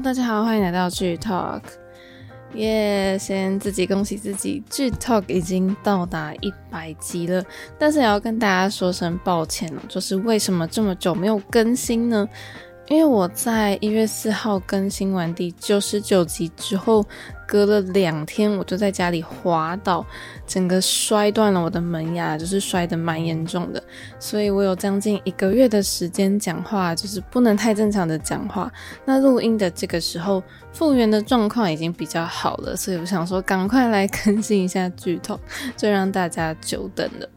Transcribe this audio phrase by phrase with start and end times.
[0.00, 1.60] 大家好，欢迎来到剧 Talk。
[2.54, 7.44] 耶，先自己恭喜自己，剧 Talk 已经到达一百集了，
[7.76, 12.28] 但是也要跟大家说声抱歉了，就是为什么这么久没有更新呢？
[12.88, 17.04] 因为我在一月四号更新完第九十九集之后，
[17.46, 20.04] 隔了两天我就在家里滑倒，
[20.46, 23.82] 整个摔断了我的门牙，就是摔得蛮严重的，
[24.18, 28.72] 所以我有将近一个月的时间讲话就是不能太正常的讲话。
[29.04, 30.42] 那录音的这个时候，
[30.72, 35.38] 复原的状况已经比较好了，所以我想说赶快来更新一下剧透，
[35.76, 37.28] 就让大家久等了。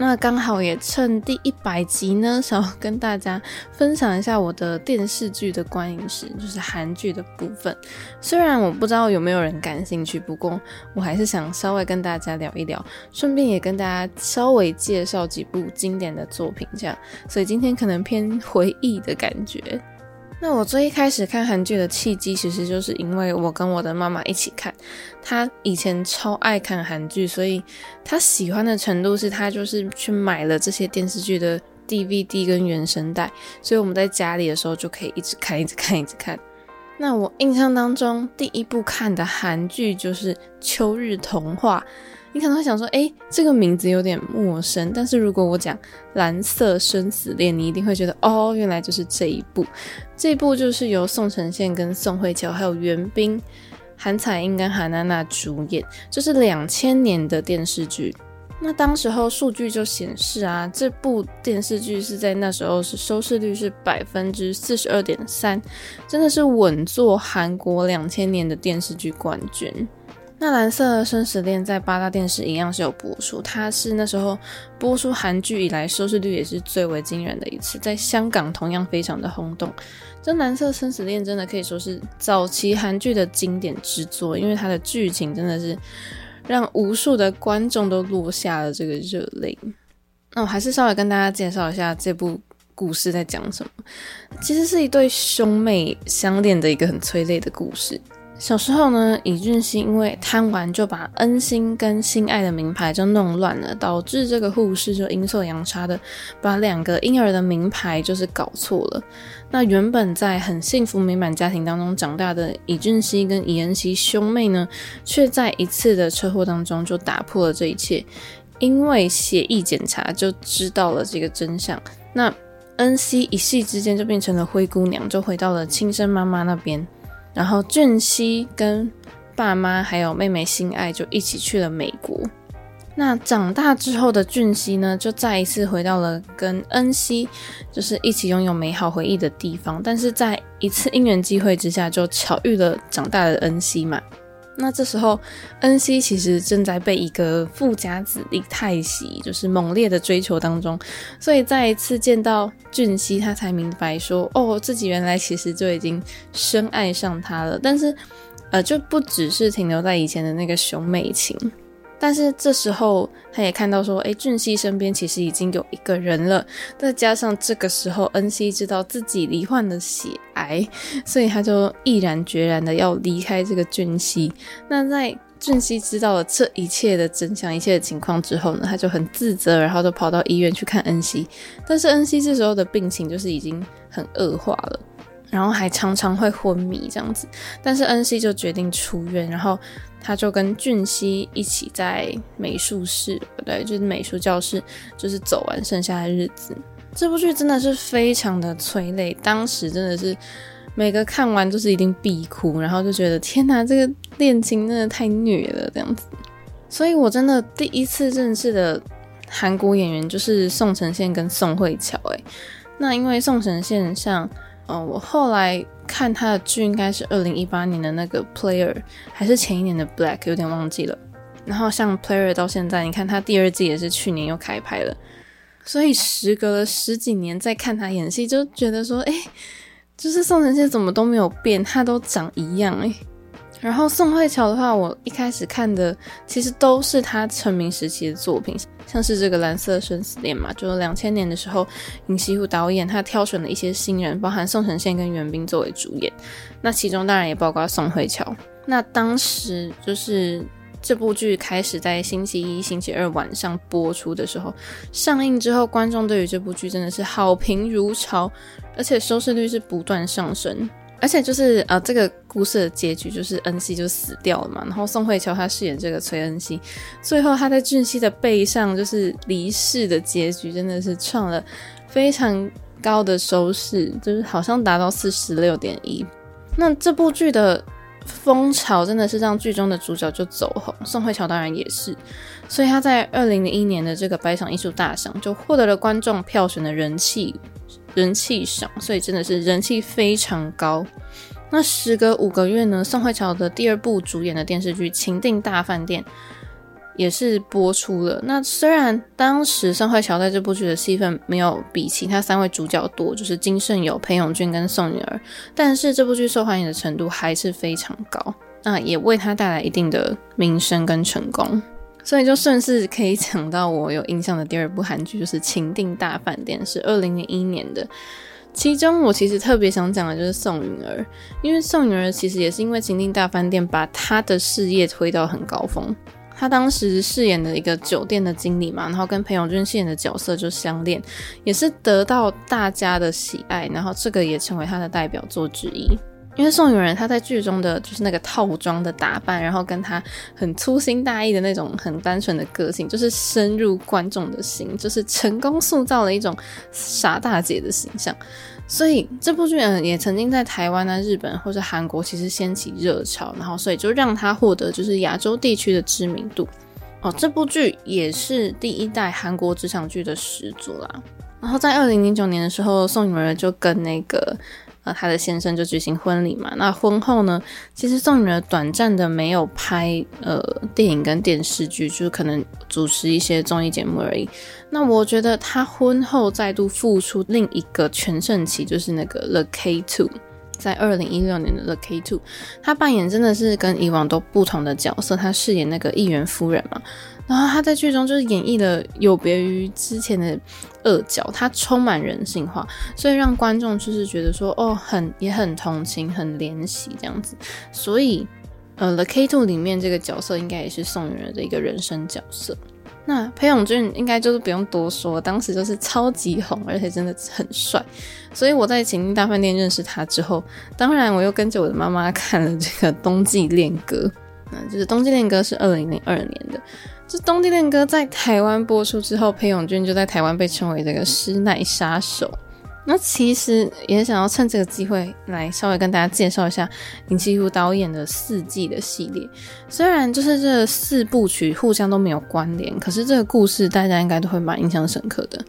[0.00, 3.40] 那刚好也趁第一百集呢，想要跟大家
[3.70, 7.76] 分享一下我的电视剧的观影史，就是韩剧的部分。
[8.18, 10.58] 虽然我不知道有没有人感兴趣，不过
[10.94, 12.82] 我还是想稍微跟大家聊一聊，
[13.12, 16.96] 顺便也跟大家稍微介绍几部经典的作品，这样。
[17.28, 19.60] 所以今天可能偏回忆的感觉。
[20.42, 24.74] 那我最一开始看韩剧的契机，其实就是因为我跟我的妈妈一起看，
[25.22, 27.62] 她以前超爱看韩剧，所以
[28.02, 33.30] 她喜欢的程度是她就是去买了这些电视剧的 DVD 跟原声带，
[33.60, 36.38] 所以我们在家里的时候就可以一直看，一直看，一直看。
[36.96, 41.84] 那我印象当中第一部看的韩剧就是《秋日童话》。
[42.32, 44.92] 你可能会想说，诶，这个名字有点陌生。
[44.94, 45.76] 但是如果我讲
[46.14, 49.66] 《蓝色生死恋》，你一定会觉得，哦，原来就是这一部。
[50.16, 53.40] 这一部就是由宋承宪跟宋慧乔还有元彬、
[53.96, 58.14] 韩彩英跟韩娜娜主演，就是两千年的电视剧。
[58.62, 65.60] 那当时候数据就显示啊，这部电视剧是在那时候是收视率是百分之四十二点三，
[66.06, 69.88] 真的是稳坐韩国两千年的电视剧冠军。
[70.42, 74.38] 那蓝色生死恋在八大电视一样是有播出，它是那时候
[74.78, 79.70] 播出韩剧以来收视率也是最为惊人的一次，在香港同样非常的轰动。
[80.22, 85.76] 这蓝色生死恋真的可以说是早期韩剧的经典之作，因为它的剧情真的是
[86.46, 89.58] 让无数的观众都落下了这个热泪。
[90.32, 92.40] 那我还是稍微跟大家介绍一下这部
[92.74, 93.84] 故事在讲什么，
[94.40, 98.00] 其实是一对兄妹相恋的一个很催泪的故事。
[98.40, 106.00] 小时候呢，尹俊熙因为贪玩，就把恩星跟心爱的名牌就弄乱了，导致这个护士就阴错阳差的
[106.40, 109.02] 把两个婴儿的名牌就是搞错了。
[109.50, 114.66] 那原本在很幸福美满家庭当中长大的尹俊熙跟尹恩熙兄妹呢，
[115.04, 118.02] 却在一次的车祸当中就打破了这一切，
[118.58, 121.78] 因为血液检查就知道了这个真相。
[122.14, 122.34] 那
[122.78, 126.86] 恩熙一夕之间就变成了灰姑娘，就回到了亲生妈妈那边。
[127.34, 128.90] 然后俊熙跟
[129.36, 132.20] 爸妈还有妹妹心爱就一起去了美国。
[132.96, 137.26] 那长大之后的俊熙呢，就再一次回到了跟恩熙
[137.72, 139.80] 就是一起拥有美好回忆的地方。
[139.82, 144.02] 但是在一次因缘机会之下，就巧遇了长大的恩熙嘛。
[144.56, 145.18] 那这时候
[145.60, 150.78] 恩熙其实正在被一个富家子弟泰熙就是猛烈的追求当中，
[151.18, 156.02] 所以再一次见到俊熙，他才明白说，哦，自己原来其实就已经
[156.32, 157.58] 深爱上他了。
[157.62, 157.94] 但是，
[158.50, 161.36] 呃，就不只是停留在以前的那个兄妹情。
[162.00, 166.44] 但是这时候，他也看到说，诶，俊熙身边其实已经有一个人了。
[166.78, 170.66] 再加上这个时候，恩熙知道自己罹患了血癌，
[171.04, 174.32] 所以他就毅然决然的要离开这个俊熙。
[174.66, 181.28] 那在俊熙知道了这一切的真相、一切的情况之后呢，他就很自责，然后就跑到医院去看恩熙。
[181.68, 184.80] 但是恩熙这时候的病情就是已经很恶化了。
[185.30, 187.24] 然后还常常会昏迷这样子，
[187.62, 189.56] 但是恩熙就决定出院，然后
[190.00, 194.62] 他就跟俊熙一起在美术室，对，就是美术教室，
[194.96, 196.56] 就是走完剩下的日子。
[196.94, 200.16] 这部剧真的是非常的催泪，当时真的是
[200.74, 206.06] 每个看完就是一定必哭，然后就觉得天哪，这个恋情真的太虐了这样子。
[206.68, 208.80] 所以我真的第一次认识的
[209.28, 212.24] 韩国演员就是宋承宪跟宋慧乔，诶，
[212.78, 214.28] 那因为宋承宪像。
[214.66, 218.74] 哦，我后来看他的剧应该是二零一八年的那个 Player，
[219.12, 220.96] 还是前一年的 Black，有点忘记了。
[221.44, 224.96] 然后像 Player 到现在，你看他第二季也是去年又开拍了，
[225.64, 229.12] 所以时隔了十几年再看他演戏，就觉得说，哎，
[229.96, 232.94] 就是宋承宪怎么都没有变，他都长一样哎。
[233.60, 235.94] 然后宋慧乔的话，我一开始看的
[236.26, 241.66] 其实都是她成名时期的作品，像是这个《蓝色生死恋》嘛，就是两千年的时候，
[242.06, 246.10] 尹锡悦导演他挑选了一些新人，包含宋承宪跟元彬作为主演，
[246.62, 248.34] 那其中当然也包括宋慧乔。
[248.64, 250.42] 那当时就是
[250.80, 254.54] 这部剧开始在星期一、星期二晚上播出的时候，
[254.90, 258.32] 上映之后，观众对于这部剧真的是好评如潮，
[258.76, 260.68] 而且收视率是不断上升。
[261.00, 266.60] 而且就是呃，这个故事的结局就是恩熙就死掉了嘛，然后宋慧乔她饰演这个崔恩熙，
[267.02, 271.42] 最后她在俊熙的背上就是离世的结局，真的是创了
[271.88, 272.50] 非常
[272.82, 276.04] 高的收视，就是好像达到四十六点一。
[276.56, 277.64] 那这部剧的
[278.04, 281.96] 风潮真的是让剧中的主角就走红，宋慧乔当然也是，
[282.48, 287.34] 所以她在二零零一年的这个百想艺术大赏就获得了观众票选的人气。
[287.94, 290.84] 人气上，所以真的是人气非常高。
[291.50, 296.00] 那时隔五个月呢，宋慧乔的第二部主演的电视剧《情定大饭店》
[296.96, 298.20] 也是播出了。
[298.24, 305.20] 那虽然当时宋慧乔在这部剧的戏份没有比其他三位主角多，就是金圣友、裴勇俊跟宋允儿，
[305.54, 311.60] 但是这部剧受欢迎的程度还是非常高，那也为他带来一定的名声跟成功。
[312.02, 317.86] 所以就顺势可以讲到我有印象的第二部韩剧，就是《情定大饭店》，是二零零一年的。
[318.52, 321.06] 其中我其实特别想讲的就是宋允儿，
[321.40, 325.94] 因为宋允儿其实也是因为《情定大饭店》把她的事业推到很高峰。
[326.34, 331.00] 她当时饰演的一个酒店的经理嘛，然后跟裴勇俊饰演的角色就相恋，
[331.44, 335.96] 也是得到大家的喜爱，然后这个也成为她的代表作之一。
[336.40, 340.02] 因为宋允儿她在剧中的就是那个套装的打扮，然后跟她
[340.34, 346.34] 很粗心大意的那种很单纯的个性，就是深入观众的心，就是成功塑造了一种
[346.72, 348.16] 傻大姐的形象。
[348.66, 356.48] 所以这部剧嗯也曾经在台湾啊、日本或者韩国其实掀起热潮，然后所以就让她获得就是亚洲地区的知名度。
[357.02, 360.88] 哦，这部剧也是第一代韩国职场剧的始祖啦。
[361.38, 364.34] 然后在二零零九年的时候，宋允儿就跟那个。
[364.84, 366.52] 呃，他的先生就举行婚礼嘛。
[366.56, 367.42] 那婚后呢，
[367.74, 370.42] 其实宋女儿短暂的没有拍呃
[370.74, 374.28] 电影跟电视剧，就是可能主持一些综艺节目而已。
[374.70, 380.06] 那我觉得他婚后再度复出另一个全盛期，就是那个《The K Two》。
[380.58, 382.18] 在二零一六年的《The K Two》，
[382.62, 385.16] 他扮演真的是跟以往都不同的角色。
[385.16, 386.82] 他饰演那个议员夫人嘛，
[387.30, 390.36] 然后他在剧中就是演绎的有别于之前的
[390.82, 392.66] 恶角，他充满人性化，
[392.96, 397.36] 所以让观众就是觉得说，哦，很也很同情，很怜惜这样子。
[397.70, 398.26] 所以，
[398.74, 402.58] 呃，《The K Two》里面这个角色应该也是宋允儿的一个人生角色。
[403.06, 407.80] 那裴勇俊应该就是不用多说，当时就是超级红，而且真的很帅，
[408.34, 410.42] 所以我在情定大饭店认识他之后，
[410.76, 413.96] 当然我又跟着我的妈妈看了这个《冬季恋歌》，
[414.50, 416.60] 嗯，就是《冬季恋歌》是二零零二年的，
[417.10, 422.32] 这《冬地恋歌》在台湾播出之后，裴勇俊就在台湾被称为这个师奶杀手。
[422.84, 426.70] 那其实也想要趁这个机会来稍微跟大家介绍一下
[427.08, 429.28] 林奇儒导演的四季的系列。
[429.68, 435.44] 虽然就是这四部曲互相都没有关联，可是这个故事大家应该都会蛮印象深刻的。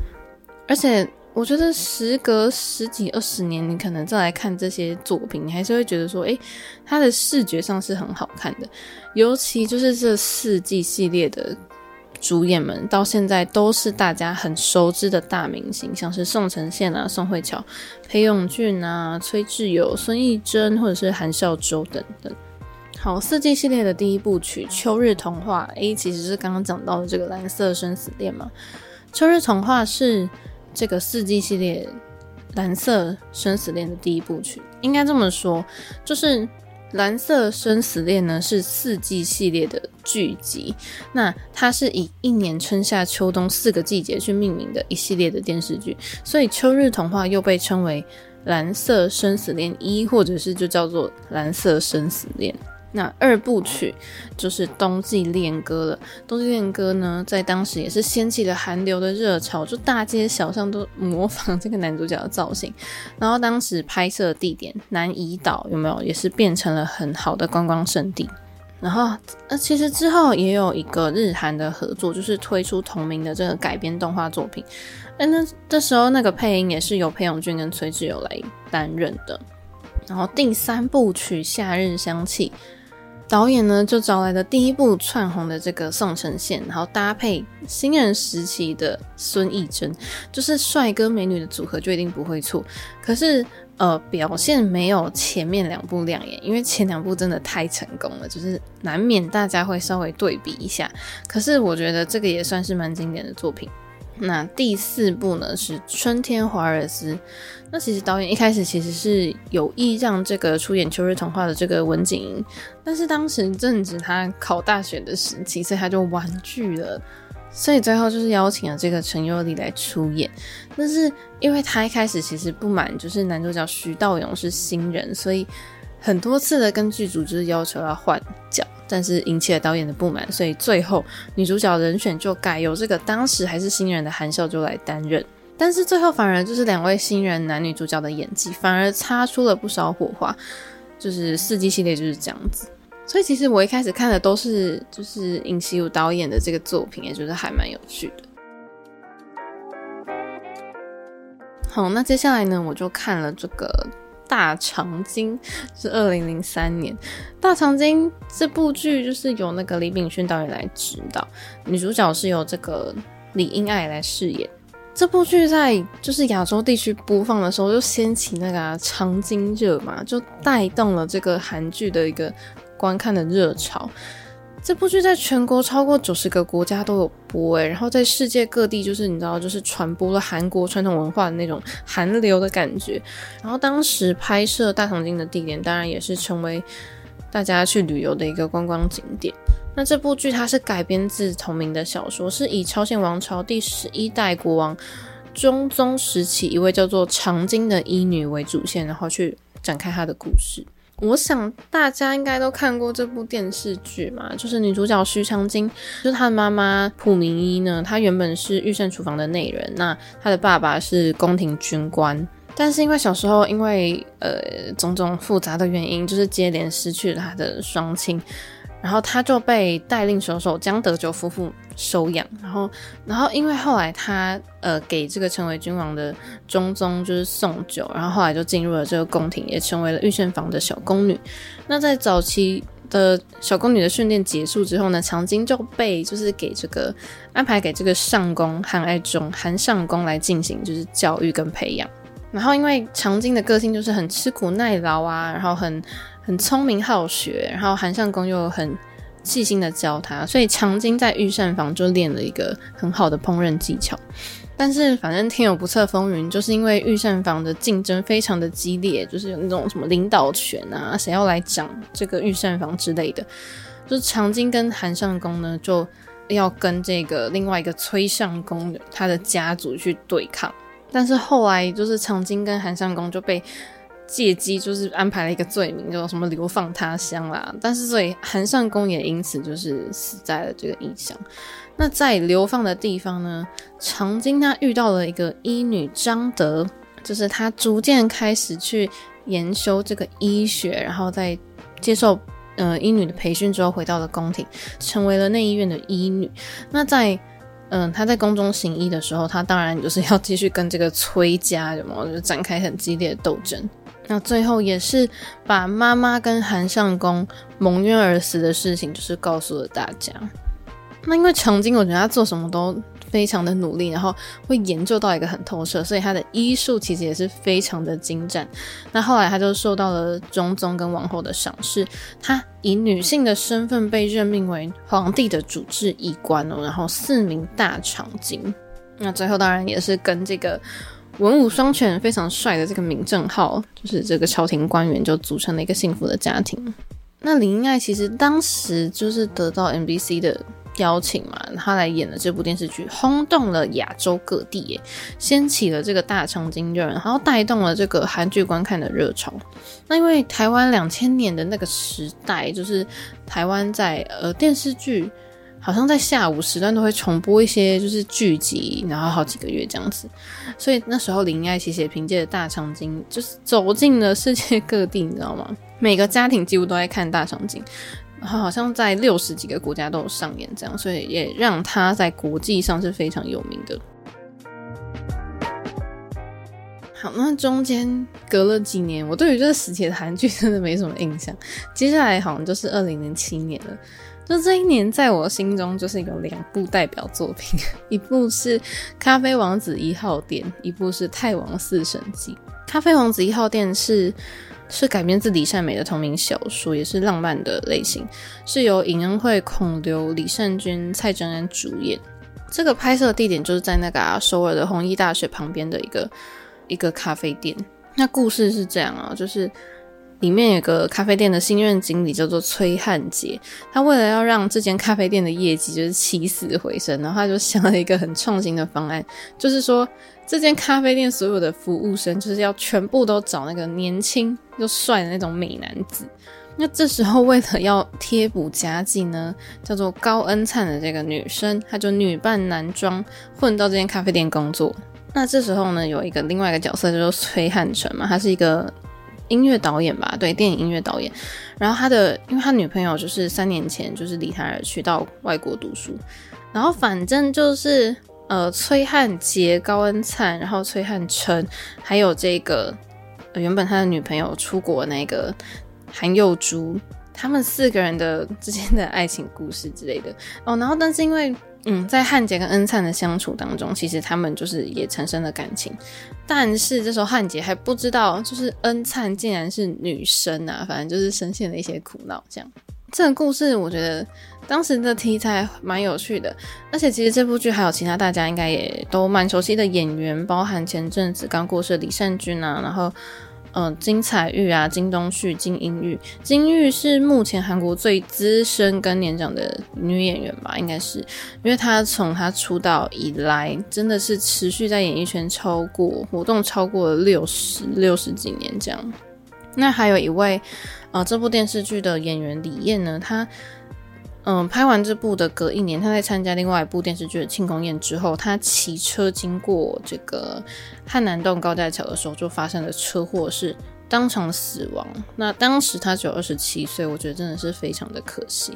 [0.67, 6.39] 而且我觉得时隔十几二十年，你可能再来看这些作品，你还是会觉得说，诶，
[6.85, 8.67] 它的视觉上是很好看的。
[9.15, 11.55] 尤其就是这四季系列的。
[12.19, 17.65] 主演们到现在都是大家很熟知的大明星，像是宋承宪啊、宋慧乔、
[18.07, 22.31] 裴勇俊啊、崔智友、孙艺珍或者是韩孝周等等。
[22.99, 28.51] 好，四季系列的第一部曲《秋日童话》A 其实是刚刚讲到的这个蓝色生死恋嘛，
[29.17, 30.29] 《秋日童话》是
[30.73, 31.87] 这个四季系列
[32.55, 35.63] 蓝色生死恋的第一部曲，应该这么说，
[36.05, 36.47] 就是。
[36.93, 40.75] 蓝色生死恋呢是四季系列的剧集，
[41.13, 48.03] 那它是以一年春夏秋冬四个季节去命名的一系列的电视剧，所以秋日童话又被称为
[48.43, 52.53] 蓝色生死恋一，或者是就叫做蓝色生死恋。
[52.93, 53.95] 那二部曲
[54.35, 55.99] 就是冬季恋歌了。
[56.27, 62.73] 冬季恋歌呢，在当时也是掀起了韩流的热潮，就大街小巷都模仿这个男主角的造型。
[63.17, 68.29] 然后当时拍摄地点南怡岛有没有，也是变成了很好的观光胜地。
[68.81, 69.15] 然后
[69.47, 74.61] 呃，其实之后也有一个日韩的合作，就是推出同名的这个改编动画作品。
[75.17, 79.39] 哎，那这时候那个配音也是由裴勇俊跟崔智友来担任的。
[80.07, 82.51] 然后第三部曲《夏日香气》。
[83.31, 89.89] 导演呢，就找来了第一部窜红的这个宋承宪，然后搭配新人时期的孙艺珍，
[90.33, 92.61] 就是帅哥美女的组合就一定不会错。
[93.01, 93.45] 可是
[93.77, 100.91] 呃，表现没有前面两部亮眼，因为前两部真的太成功了，就是难免大家会稍微对比一下。
[101.25, 103.69] 可是我觉得这个也算是蛮经典的作品。
[104.17, 107.13] 那第四部呢，是《春天华尔兹》。
[107.71, 112.45] 那其实导演一开始其实是有意让这个出演《秋日童话》的这个文景英，
[112.83, 117.01] 但是当时正值他考大学的时期，所以他就婉拒了。
[117.53, 120.29] 所以最后就是邀请了这个陈佑丽来出演。
[120.77, 125.45] 但是因为他一开始其实不满，就是男主角徐道勇是新人，所以
[126.01, 131.05] 很多次的跟剧组就是要求要换角，但是引起了导演的不满，所以最后
[131.35, 135.23] 女主角人选就改由这个当时还是新人的韩孝周来担任。
[135.57, 140.35] 但是最后反而就是两位新人男女主角的演技反而擦出了不少火花，
[140.97, 142.67] 就是四季系列就是这样子。
[143.05, 148.23] 所以其实我一开始看的都是就是尹锡武导演的这个作品，也觉得还蛮有趣的。
[151.69, 153.67] 好，那接下来呢，我就看了这个
[154.31, 155.37] 《大长今》，
[155.75, 156.95] 是二零零三年
[157.41, 161.27] 《大长今》这部剧，就是由那个李炳勋导演来指导，
[161.65, 162.95] 女主角是由这个
[163.33, 164.49] 李英爱来饰演。
[164.93, 172.33] 这部剧在就是亚洲地区播放的时候，就掀起那个、啊、长今热嘛，就带动了这个韩剧的一个。
[172.77, 173.87] 观看的热潮，
[174.63, 183.01] 这部剧在全国超过九十个国家都有播诶，然后在世界各地就是你知道，就是传播了韩国传统文化的那种韩流的感觉。
[183.41, 186.63] 然后当时拍摄《大长今》的地点，当然也是成为
[187.31, 189.33] 大家去旅游的一个观光景点。
[189.75, 194.77] 那这部剧它是改编自同名的小说，是以朝鲜王朝第十一代国王
[195.33, 200.63] 中宗时期一位叫做长今的医女为主线，然后去展开他的故事。
[201.01, 205.69] 我想大家应该都看过这部电视剧嘛，就是女主角徐长卿，
[206.03, 218.21] 就是她的妈妈朴明依呢，她原本是御膳厨房的内人，那她的爸爸是宫廷军官，但是因为小时候因为呃种种复杂的原因，就是接连失去了她的双亲。
[218.81, 222.69] 然后他就被代令首首江德久夫妇收养，然后，
[223.05, 226.13] 然后因为后来他呃给这个成为君王的
[226.47, 231.19] 中宗就是送酒，然后后来就进入了这个宫廷，也成为了御膳房的小宫女。
[231.67, 236.93] 那在早期的小宫女的训练结束之后呢，长今就被就是给这个
[237.33, 241.87] 安排给这个上宫韩爱忠韩上宫来进行就是教育跟培养。
[242.31, 245.81] 然后因为长今的个性就是很吃苦耐劳啊，然后很。
[246.23, 248.77] 很聪明好学，然后韩相公又很
[249.23, 253.97] 细心的教他，所以长今在御膳房就练了一个很好的烹饪技巧。
[254.55, 263.25] 但是反正天有不测风云，就是因为御膳房的竞争非常的激烈，就是有那种什么领导权啊，谁要来掌这个御膳房之类的，
[263.87, 265.87] 就是长今跟韩相公呢就
[266.27, 270.53] 要跟这个另外一个崔相公他的家族去对抗。
[270.91, 273.41] 但是后来就是长今跟韩相公就被。
[274.11, 277.55] 借机就是安排了一个罪名，叫什么流放他乡啦。
[277.61, 281.17] 但是所以韩相公也因此就是死在了这个异乡。
[281.77, 283.47] 那在流放的地方呢，
[283.79, 286.67] 长今他遇到了一个医女张德，
[287.01, 288.89] 就是他逐渐开始去
[289.27, 291.37] 研修这个医学，然后在
[291.79, 292.19] 接受
[292.57, 294.45] 呃医女的培训之后，回到了宫廷，
[294.77, 296.29] 成为了内医院的医女。
[296.69, 297.17] 那在
[297.69, 303.69] 嗯，他在宫中行医的时候，他当然就是要继续跟这个崔家什么，就展开很激烈的斗争。
[304.11, 305.09] 那最后也是
[305.47, 307.25] 把妈妈跟韩相公
[307.57, 310.11] 蒙冤而死的事情，就是告诉了大家。
[311.05, 312.77] 那因为长今，我觉得他做什么都
[313.09, 314.13] 非常的努力，然后
[314.45, 318.45] 会研究到一个很透彻，所以他的医术其实也是非常的精湛。
[318.91, 321.87] 那后来他就受到了中宗跟王后的赏识，
[322.21, 328.53] 他以女性的身份被任命为皇帝的主治医官哦，然后四名大长今。
[328.97, 330.59] 那最后当然也是跟这个。
[331.21, 336.73] 文武双全、非常帅的这个闵正浩，就是这个朝廷官员，就组成了一个幸福的家庭。
[337.19, 340.43] 那林英爱其实当时就是得到 MBC 的
[340.77, 344.81] 邀请嘛，他来演了这部电视剧，轰动了亚洲各地，耶，
[345.19, 349.31] 掀起了这个大长今热，然后带动了这个韩剧观看的热潮。
[349.87, 352.83] 那因为台湾两千年的那个时代，就是
[353.27, 355.07] 台湾在呃电视剧。
[355.63, 360.09] 好像在下午时段都会重播一些就是剧集，然后好几个月这样子，
[360.57, 365.55] 所以那时候林爱其实也凭借着大长今，就是走进了世界各地，你知道吗？
[365.77, 367.63] 每个家庭几乎都在看大长今，
[368.19, 373.79] 然后好像在六十几个国家都有上演这样，所以也让他在国际上是非常有名的。
[376.93, 381.35] 好，那中间隔了几年，我对于这个时期的韩剧真的没什么印象。
[381.73, 383.77] 接下来好像就是二零零七年了。
[384.23, 387.59] 就这一年，在我心中就是有两部代表作品，
[387.89, 388.57] 一部是
[388.97, 392.31] 《咖啡王子一号店》，一部是《太王四神记》。
[392.65, 394.13] 《咖啡王子一号店》是
[394.69, 398.07] 是改编自李善美的同名小说，也是浪漫的类型，
[398.45, 401.99] 是由尹恩惠、孔刘、李善均、蔡贞安主演。
[402.49, 406.09] 这个拍摄地点就是在那个、首尔的弘毅大学旁边的一个
[406.67, 407.53] 一个咖啡店。
[407.95, 409.51] 那故事是这样啊，就是。
[410.21, 413.39] 里面有个咖啡店的新任经理叫做崔汉杰，
[413.71, 419.03] 他为了要让这间咖啡店的业绩就是起死回生，然后他就想了一个很创新的方案，
[419.37, 419.87] 就是说
[420.25, 426.05] 这间咖啡店所有的服务生就是要全部都找那个年轻又帅的那种美男子。
[426.57, 433.03] 那这时候为了要贴补家计呢，叫做高恩灿的这个女生，她就女扮男装
[433.39, 434.75] 混到这间咖啡店工作。
[435.13, 438.71] 那这时候呢，有一个另外一个角色叫做崔汉成嘛，他是一个
[439.31, 441.11] 音乐导演吧，对，电影音乐导演。
[441.57, 445.97] 然后他的，因为他女朋友就是三年前就是离他而去到外国读书，
[446.51, 447.95] 然后反正就是
[448.27, 451.45] 呃，崔汉杰、高恩灿，然后崔汉成，
[451.81, 452.75] 还有这个、
[453.35, 455.33] 原本他的女朋友出国那个
[455.91, 456.77] 韩宥珠，
[457.13, 460.57] 他们四个人的之间的爱情故事之类的哦。
[460.57, 461.33] 然后但是因为。
[461.65, 465.71] 嗯，在汉杰跟恩灿的相处当中，其实他们就是也产生了感情，
[466.25, 472.23] 但是这时候汉杰还不知道，就是恩灿竟然是女生啊，反正就是深陷了一些苦恼。
[472.29, 472.51] 这样，
[472.91, 474.05] 这个故事我觉得
[474.47, 476.35] 当时的题材蛮有趣的，
[476.71, 482.91] 而且其实这部剧还有其他大家应该也都蛮熟悉的演员，包含前阵子刚过世的李善均啊，然后。
[483.53, 490.99] 嗯、金彩玉啊，金东旭、金英玉，金玉是目前韩国最资深跟年长的女演员吧，应该是，
[491.43, 498.93] 因为她从她出道以来，真的是持续在演艺圈超过活动超过了六十六十几年这样。
[499.55, 500.39] 那还有一位，
[500.91, 503.27] 呃，这部电视剧的演员李艳呢，她。
[504.23, 510.43] 嗯，拍完这部的隔一年，他在参加另外一部电视剧的庆功宴之后，他骑车经过这个
[510.85, 513.55] 汉南洞高架桥的时候，就发生了车祸，是
[513.89, 514.85] 当场死亡。
[515.15, 518.53] 那当时他只有二十七岁，我觉得真的是非常的可惜。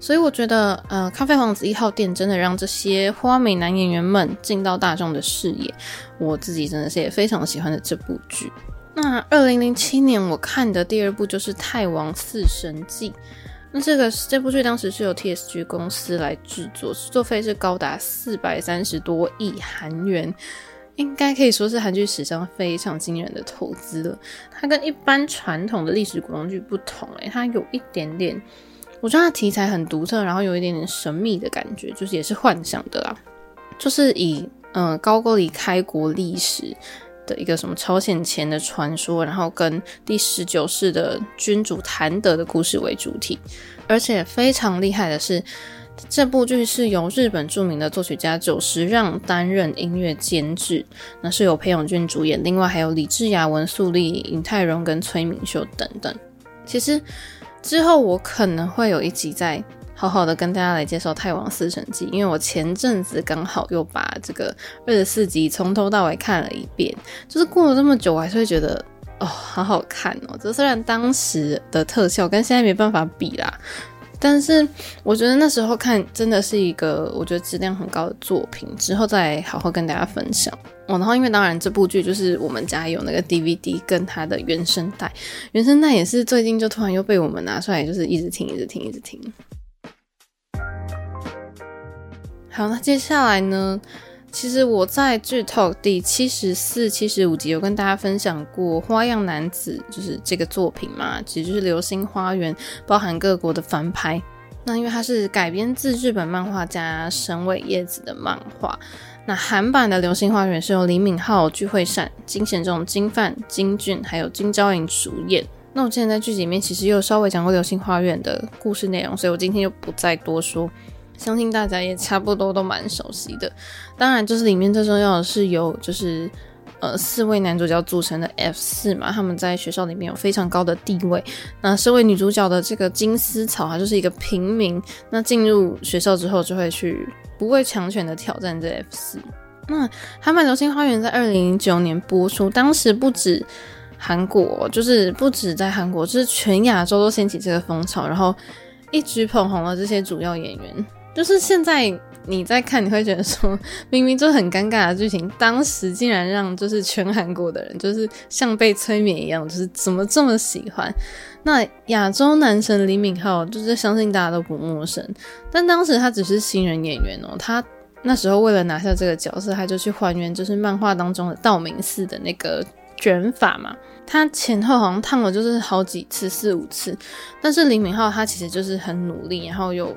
[0.00, 5.72] 所以我觉得，呃，咖啡王子一号店真的让这些花美男演员们进到大众的视野，
[6.18, 8.52] 我自己真的是也非常喜欢的这部剧。
[8.94, 13.10] 那二零零七年我看的第二部就是《泰王四神记》。
[13.80, 20.32] 这个这部剧当时是由 TSG 公司来制作，制作费是高达四百三十多亿韩元，
[20.96, 24.18] 应该可以说是韩剧史上非常惊人的投资了。
[24.50, 28.40] 它跟一般传统的历史古装剧不同，诶，它有一点点，
[29.00, 33.16] 我觉得它题材很独特，然后有一点点神秘的感觉，就是也是幻想的啦，
[33.78, 36.76] 就是以嗯、高句丽开国历史。
[37.28, 43.38] 的一个什么朝鲜前的传说，然后跟第十九世的君主谭德的故事为主体，
[43.86, 45.40] 而且非常厉害的是，
[46.08, 50.84] 这部剧是由日本著名的作曲家久石让担任音乐监制，
[51.20, 56.12] 那是由裴勇俊主演，另外还有李智雅、文素利、尹泰荣跟崔敏秀等等。
[56.64, 57.00] 其实
[57.62, 59.62] 之后我可能会有一集在。
[60.00, 64.56] 好好的跟大家来介绍《太王四神记》，因为我前阵子刚好又把这个
[64.86, 66.94] 二十四集从头到尾看了一遍，
[67.28, 68.80] 就是过了这么久，我还是会觉得
[69.18, 70.38] 哦，好好看哦。
[70.40, 73.52] 这虽然当时的特效跟现在没办法比啦，
[74.20, 74.66] 但是
[75.02, 78.68] 我觉得那时候看真的是一个我觉得质量很高的作品。
[78.76, 80.56] 之后再好好跟大家分享
[80.86, 80.96] 哦。
[80.96, 85.12] 然后因为当然这部剧就是我们家有那个 DVD 跟它的原声带，
[85.50, 89.20] 原声带也是最近就突然又被我们拿出来，就是一直听，一直听，一直听。
[92.58, 93.80] 好，那接下来呢？
[94.32, 102.52] 其实我在剧 Talk 第七十四、七十五集有跟大家分享过《花样男子》，就是这个作品嘛，其实就是《流星花园》，
[102.84, 104.20] 包含各国的翻拍。
[104.64, 108.76] 那因为它是改编自日本漫画家神尾叶子的漫画，
[109.24, 115.46] 那韩版的《流星花园》是由李敏镐、具惠善、金贤重、金范、金俊还有金昭颖主演。
[115.74, 120.68] 那我之前在剧集里面其实又稍微讲过《流星花园》的故事内容，所以我今天就不再多说。
[121.18, 123.52] 相信大家也差不多都蛮熟悉的，
[123.98, 126.30] 当然就是里面最重要的是由就是
[126.80, 131.22] 呃四位男主角组成的 F 四嘛，他们在学校里面有非常高的地位。
[131.60, 139.18] 那身为女主角的这个金丝草，她就是一个平民，那进入学校之后就会去不畏强权的挑战这 F 四。
[139.66, 139.86] 那
[140.20, 143.44] 《韩版流星花园》在二零零九年播出，当时不止
[143.98, 148.34] 韩国，就是不止在韩国，就是全亚洲都掀起这个风潮，然后
[148.92, 150.86] 一举捧红了这些主要演员。
[151.18, 151.92] 就是现在
[152.26, 153.58] 你在看，你会觉得说，
[153.90, 160.94] 明明就很尴尬的剧情，当时竟然让就是全韩国的人就是像被催眠一样，就是怎么这么喜欢？
[161.42, 165.04] 那亚洲男神李敏镐，就是相信大家都不陌生，
[165.50, 167.64] 但当时他只是新人演员哦，他
[168.02, 172.64] 那时候为了拿下这个角色，他就去还原就是漫画当中的道明寺的那个
[172.96, 173.76] 卷发嘛，
[174.06, 176.96] 他前后好像烫了就是好几次四五次，
[177.42, 179.92] 但是李敏镐他其实就是很努力，然后又。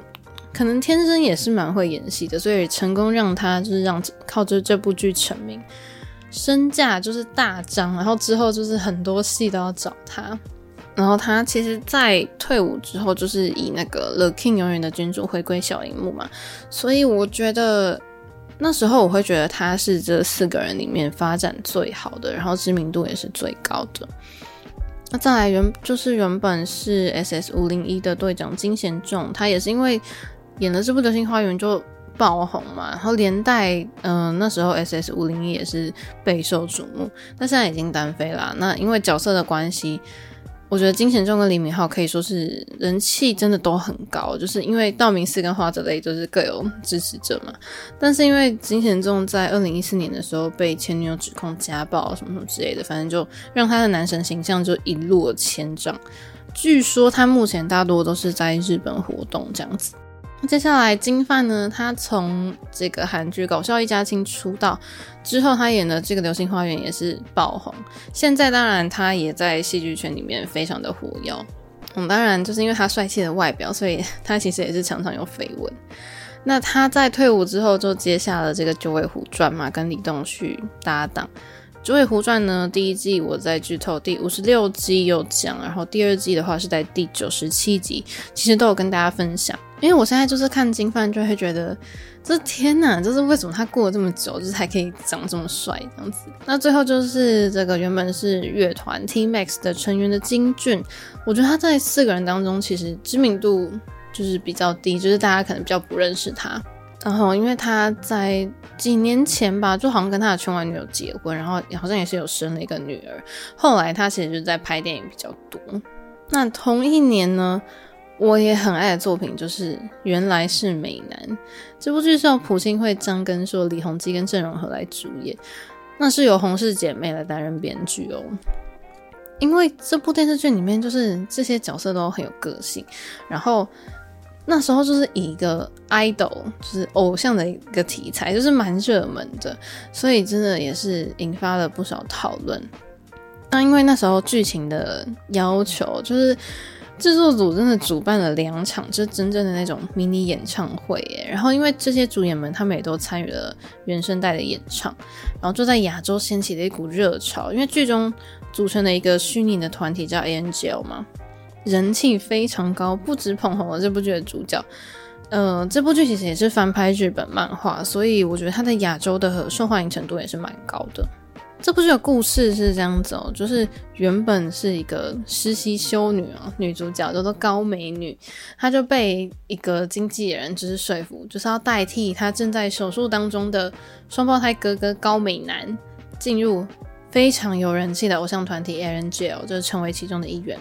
[0.54, 5.62] 可能天生也是蛮会演戏的，所以成功让他就是让靠着这部剧成名，
[6.30, 10.38] 身价就是大涨，然后之后就是很多戏都要找他。
[10.94, 16.30] 然后他其实，在退伍之后，就是以那个《The King》永远的君主回归小荧幕嘛，
[16.70, 18.00] 所以我觉得
[18.58, 24.08] 那时候我会觉得他是这四个人里面发展最好的，然后知名度也是最高的。
[25.12, 30.00] 那再来原就是原本是 SS 五零一的队长金贤重，他也是因为
[30.60, 31.82] 演了这部《流星花园》就
[32.18, 38.54] 爆红嘛，然后连带嗯、那时候 SS 五零一也是备受瞩目，但现在已经单飞啦。
[38.58, 40.00] 那因为角色的关系。
[40.70, 47.54] 我觉得金贤重跟李敏镐可以说是人气真的都很高，就是因为道明寺跟花泽类就是各有支持者嘛。
[48.00, 55.94] 但是因为金贤重在二零一四年的时候被前女友指控家暴什么什么之类的，反正就让他的男神形象就一落千丈。
[56.54, 59.96] 据说他目前大多都是在日本活动这样子。
[60.47, 64.77] 接下来金范呢，他从这个韩剧《搞笑一家亲》出道
[65.23, 67.73] 之后，他演的这个《流星花园》也是爆红。
[68.12, 71.34] 现在当然他也在戏剧圈里面非常的活跃。
[71.95, 75.71] 嗯，当然就是因为他帅气的外表，所以他其实也是常常有绯闻。
[76.43, 81.30] 那他在退伍之后就接下了这个《九尾狐传》嘛，跟李栋旭搭档。
[81.84, 89.58] 《九尾狐传》呢，第一季我在剧透第五十六集有讲，然后第二季的话是在第九十七集，其实都有跟大家分享。
[89.80, 91.76] 因为我现在就是看金范，就会觉得，
[92.24, 96.20] 这天哪，就是为什么他过了这么久，就是还可以长这么帅这样子。
[96.46, 100.84] 那最后就是这个原本是乐团 T-Max 的成员的金俊，
[101.26, 103.72] 我觉得他在四个人当中其实知名度
[104.13, 106.62] 就是比较低，就是大家可能比较不认识他。
[107.04, 113.24] 然后因为他在几年前吧，就好像跟他的圈外女友结婚，然后好像也是有生了一个女儿。
[113.56, 115.60] 后来他其实就在拍电影比较多。
[116.30, 117.62] 那同一年呢，
[118.20, 121.20] 我也很爱的作品就是《原来是美男》
[121.80, 125.36] 这部剧，是由朴信惠、张根硕、李弘基跟郑容和来主演，
[125.98, 128.24] 那是由洪氏姐妹来担任编剧哦。
[129.40, 132.86] 因为这部电视剧里面就是这些角色都很有个性，
[133.28, 133.68] 然后
[134.52, 139.58] 那时候就是以一个 idol 就是偶像的一个题材，就是蛮热门的，
[139.94, 142.62] 所以真的也是引发了不少讨论。
[143.50, 146.38] 那因为那时候剧情的要求就是。
[147.00, 151.04] 制作组真的主办了两场，就是真正的那种迷你演唱会。
[151.28, 153.52] 然后因为这些主演们他们也都参与了
[153.86, 154.96] 原声带的演唱，
[155.42, 157.52] 然后就在亚洲掀起了一股热潮。
[157.52, 158.14] 因为剧中
[158.54, 161.04] 组成了一个虚拟的团体叫 Angel 嘛，
[161.63, 164.63] 人气非常高，不止捧红了这部剧的主角。
[165.30, 171.08] 呃，这部剧其实也是翻拍日本漫画，所以我觉得它在亚洲的受欢迎程度也是蛮高的。
[171.62, 178.17] 这部剧的故事是这样子哦，就是原本是一个实习修女啊，女主角叫做高美女，
[178.58, 183.71] 她就被一个经纪人就是说服，就是要代替她正在手术当中的
[184.10, 185.78] 双胞胎哥哥高美男，
[186.17, 186.65] 进入
[187.12, 190.60] 非常有人气的偶像团体 Angel，就是成为其中的一员。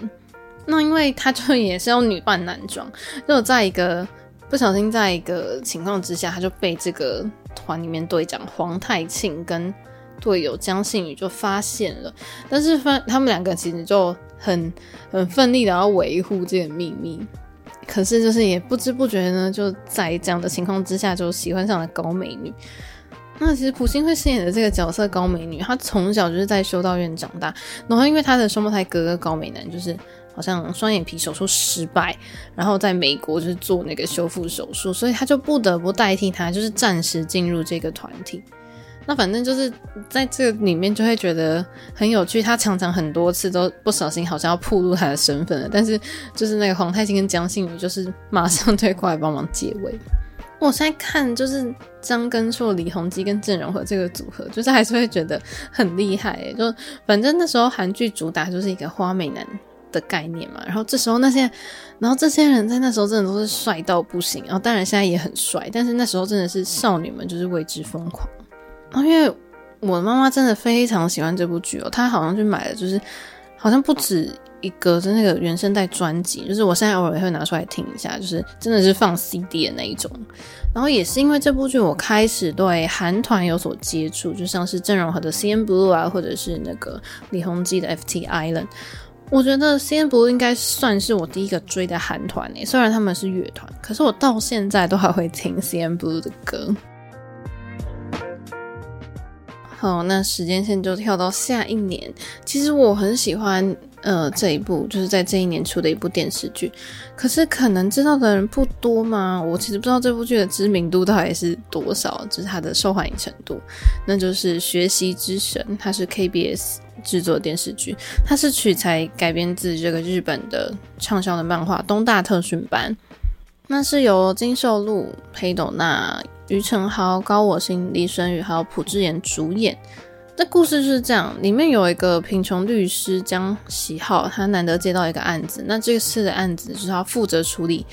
[0.70, 2.90] 那因为他就也是要女扮男装，
[3.28, 4.06] 就在一个
[4.48, 9.72] 不小心，在一个情况之下，他就被这个团里面队长黄太庆跟
[10.20, 12.14] 队友江信宇就发现了，
[12.48, 14.72] 但是发他们两个其实就很
[15.10, 17.20] 很奋力的要维护这个秘密，
[17.86, 22.52] 可是就是也不知不觉呢，就在这样的情况之下就喜欢上了高美女。
[23.42, 27.54] 那其实朴信惠饰演的这个角色高美女，她从小就是在修道院长大，
[27.88, 29.96] 然后因为她的双胞胎哥哥高美男就是
[30.40, 32.16] 好像双眼皮手术失败，
[32.56, 38.42] 然后在美国就是做那个修复手术，所以他就不得不代替他，就是暂时进入这个团体。
[39.04, 39.70] 那反正就是
[40.08, 46.00] 在这个里面就会觉得很有趣，他常常很多次都不小心好像要暴露他的身份了，但是
[46.34, 49.98] 就是那个黄太庆跟江信宇就是马上推过来帮忙解围。
[50.60, 55.40] 我现在看就是张根硕、李弘基跟郑容和这个组合，就是还是会觉得
[55.72, 56.52] 很厉害欸。
[56.52, 56.72] 就
[57.06, 59.44] 反正那时候韩剧主打就是一个花美男
[59.92, 61.50] 的概念嘛，然后这时候那些，
[61.98, 68.28] 然后这些人在那时候真的都是帅到不行，然后当然现在也很帅，但是那时候真的是少女们就是为之疯狂。
[68.96, 69.32] 因为
[69.80, 73.00] 我的妈妈真的非常喜欢这部剧哦，她好像去买了，就是
[73.56, 80.10] 好像不止一个，就那个原声带专辑，就是我现在偶尔也会拿出来听一下，就是真的是放 CD 的那一种。
[80.74, 87.00] 然后也是因为这部剧，我开始对韩团有所接触，就像是郑容和的 CNBLUE 啊，或者是那个
[87.30, 88.66] 李弘基的 FT Island。
[89.30, 96.74] 我觉得 CNBLUE 应该算是我第一个追的韩团诶，虽然他们是乐团，可是我到现在都还会听 CNBLUE 的歌。
[99.78, 102.12] 好，那时间线就跳到下一年。
[102.44, 106.70] 其实我很喜欢呃这一部，就是在这一年出的一部电视剧。
[107.16, 113.58] 可是可能知道的人不多嘛，我其实不知道这部剧的知名度到底是多少，就是它的受欢迎程度。
[114.06, 122.90] 那就是《学习之神》，它是 KBS 制作电视剧，它是取材改编自这个日本的畅销的漫画《东大特训班》，
[123.66, 129.76] 那是由金秀鹿、裴斗娜、于承豪、高我心、李玄宇还有朴智妍主演。
[130.36, 137.84] 这故事就是这样，里面有一个贫穷律师江喜浩，他难得接到一个案子，那这次的案子就是他负责处理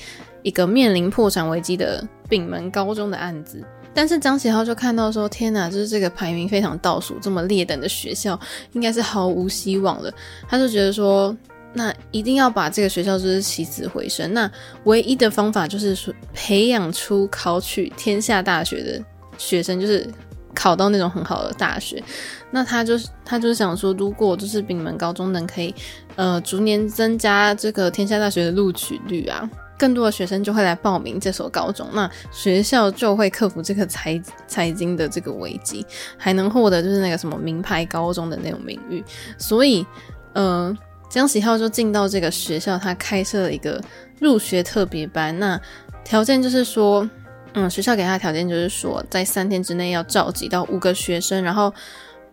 [0.42, 3.62] 一个面临破产危机的丙门高中的案子。
[3.98, 8.38] 但是江喜浩就看到说：“天哪，就是这个排名非常倒数、这么劣等的学校，
[8.74, 10.14] 应该是毫无希望了。”
[10.48, 11.36] 他就觉得说
[11.74, 14.32] ：“那一定要把这个学校就是起死回生。
[14.32, 14.48] 那
[14.84, 19.04] 唯一的方法就是说，培养出考取天下大学的
[19.36, 20.06] 学生，就是。”
[20.54, 22.02] 考到那种很好的大学，
[22.50, 25.72] 那他就是他就是想说，如果就是丙门高中能可以，
[26.16, 35.86] 呃，逐年增加这个天下大学的录取率啊，更多的学生就会来报名这所高中，那学校就会克服这个财财经的这个危机，
[36.16, 39.02] 还能获得就是那个什么名牌高中的那种名誉。
[39.38, 39.86] 所以，
[40.32, 40.76] 呃，
[41.08, 43.80] 江喜浩就进到这个学校，他开设了一个
[44.20, 45.60] 入学特别班，那
[46.04, 47.08] 条件就是说。
[47.54, 51.72] 嗯，学校给他的条件就是说，在三天之内要召集到五个学生，然后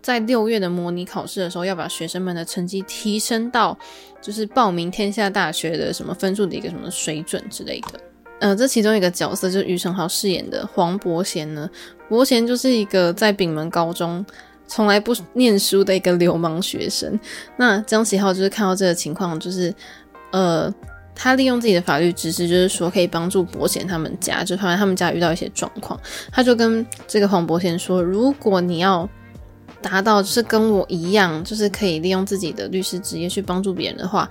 [0.06, 3.76] 在六月的模拟考试的时候，要把学生们的成绩提升到
[4.22, 8.00] 就是报名天下大学的什么分数的一个什么水准之类的。
[8.40, 11.68] 呃，这其中一个角色就是于承豪饰演的黄伯贤呢，
[12.08, 14.24] 伯贤就是一个在丙门高中
[14.68, 17.20] 从来不念书的一个流氓学生。
[17.58, 19.74] 那江喜浩就是看到这个情况，就是
[20.32, 20.72] 呃。
[21.18, 25.98] 他利用自己的法律知识，就是说可以帮助伯贤他们家，就发现他们家遇到一些状况，
[26.30, 29.10] 他就跟这个黄伯贤说：“如果你要
[29.88, 34.28] 达到就是跟我一样，就是可以利用自己的律师职业去帮助别人的话，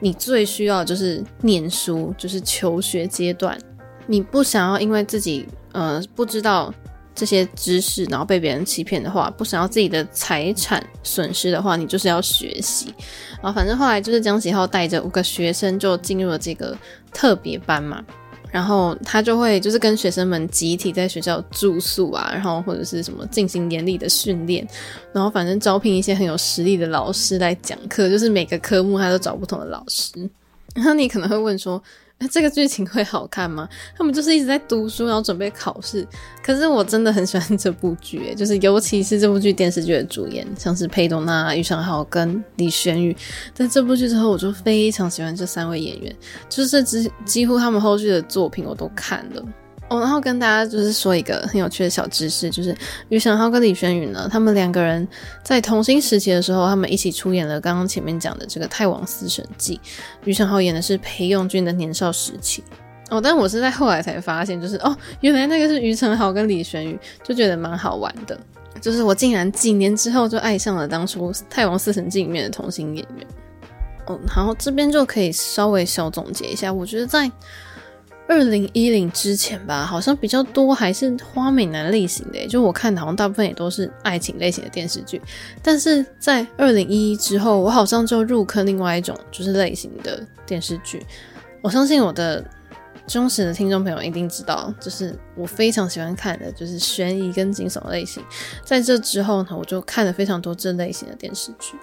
[0.00, 3.58] 你最需要就是念书，就是求学阶段，
[4.06, 6.72] 你不想要因为自己呃不知道。”
[7.18, 12.94] 这些知识，然后被别人欺骗的话，不想要自己的财产损失的话，你就是要学习。
[13.42, 16.78] 然后反正后来就是江喜浩带着五个学生就进入了这个
[17.12, 18.00] 特别班嘛，
[18.50, 24.66] 然后他就会就是跟学生们集体在学校住宿啊，然后或者是什么进行严厉的训练，
[25.12, 30.12] 然后反正招聘一些很有实力的老师来讲课，就是每个科目他都找不同的老师。
[30.74, 31.82] 然后你可能会问说，
[32.20, 33.68] 那这个剧情会好看吗？
[33.96, 36.06] 他们就是一直在读书，然后准备考试。
[36.42, 43.16] 可是我真的很喜欢这部剧，就是尤其是这部剧电视剧的主演，像是裴斗娜、余承浩跟李玄宇。
[43.54, 46.16] 在这部剧之后，我就非常喜欢这三位演员，
[46.48, 49.44] 就是几几乎他们后续的作品我都看了。
[49.88, 52.76] 哦，然后跟大家就是说一个很有趣的小知识，就是
[53.08, 55.06] 于承豪跟李玄宇呢，他们两个人
[55.42, 59.80] 在童星时期的时候，他们一起出演了刚刚前面讲的这个《太王四神记》。
[60.24, 62.62] 于承豪演的是裴勇俊的年少时期。
[63.08, 68.38] 哦，但我是在后来才发现，就是哦，原来那个是于承豪跟李玄宇，就觉得蛮好玩的。
[68.82, 73.26] 就是我竟然几年之后就爱上了当初《太王四神记》里面的童星演员。
[74.04, 77.32] 哦，然后这边就可以稍微小总结一下，我觉得在。
[78.28, 85.20] 二零一零之前吧，好像比较多还是花美男类型的，就我看的好像大部分也都是爱情类型的电视剧。
[85.62, 91.04] 但是在二零一一之后，我好像就入坑另外一种就是类型的电视剧。
[91.62, 92.44] 我相信我的
[93.06, 98.22] 忠实的听众朋友一定知道，就是我非常喜欢看的就是悬疑跟惊悚类型。
[98.62, 101.78] 在这之后呢，我就看了非常多这类型的电视剧。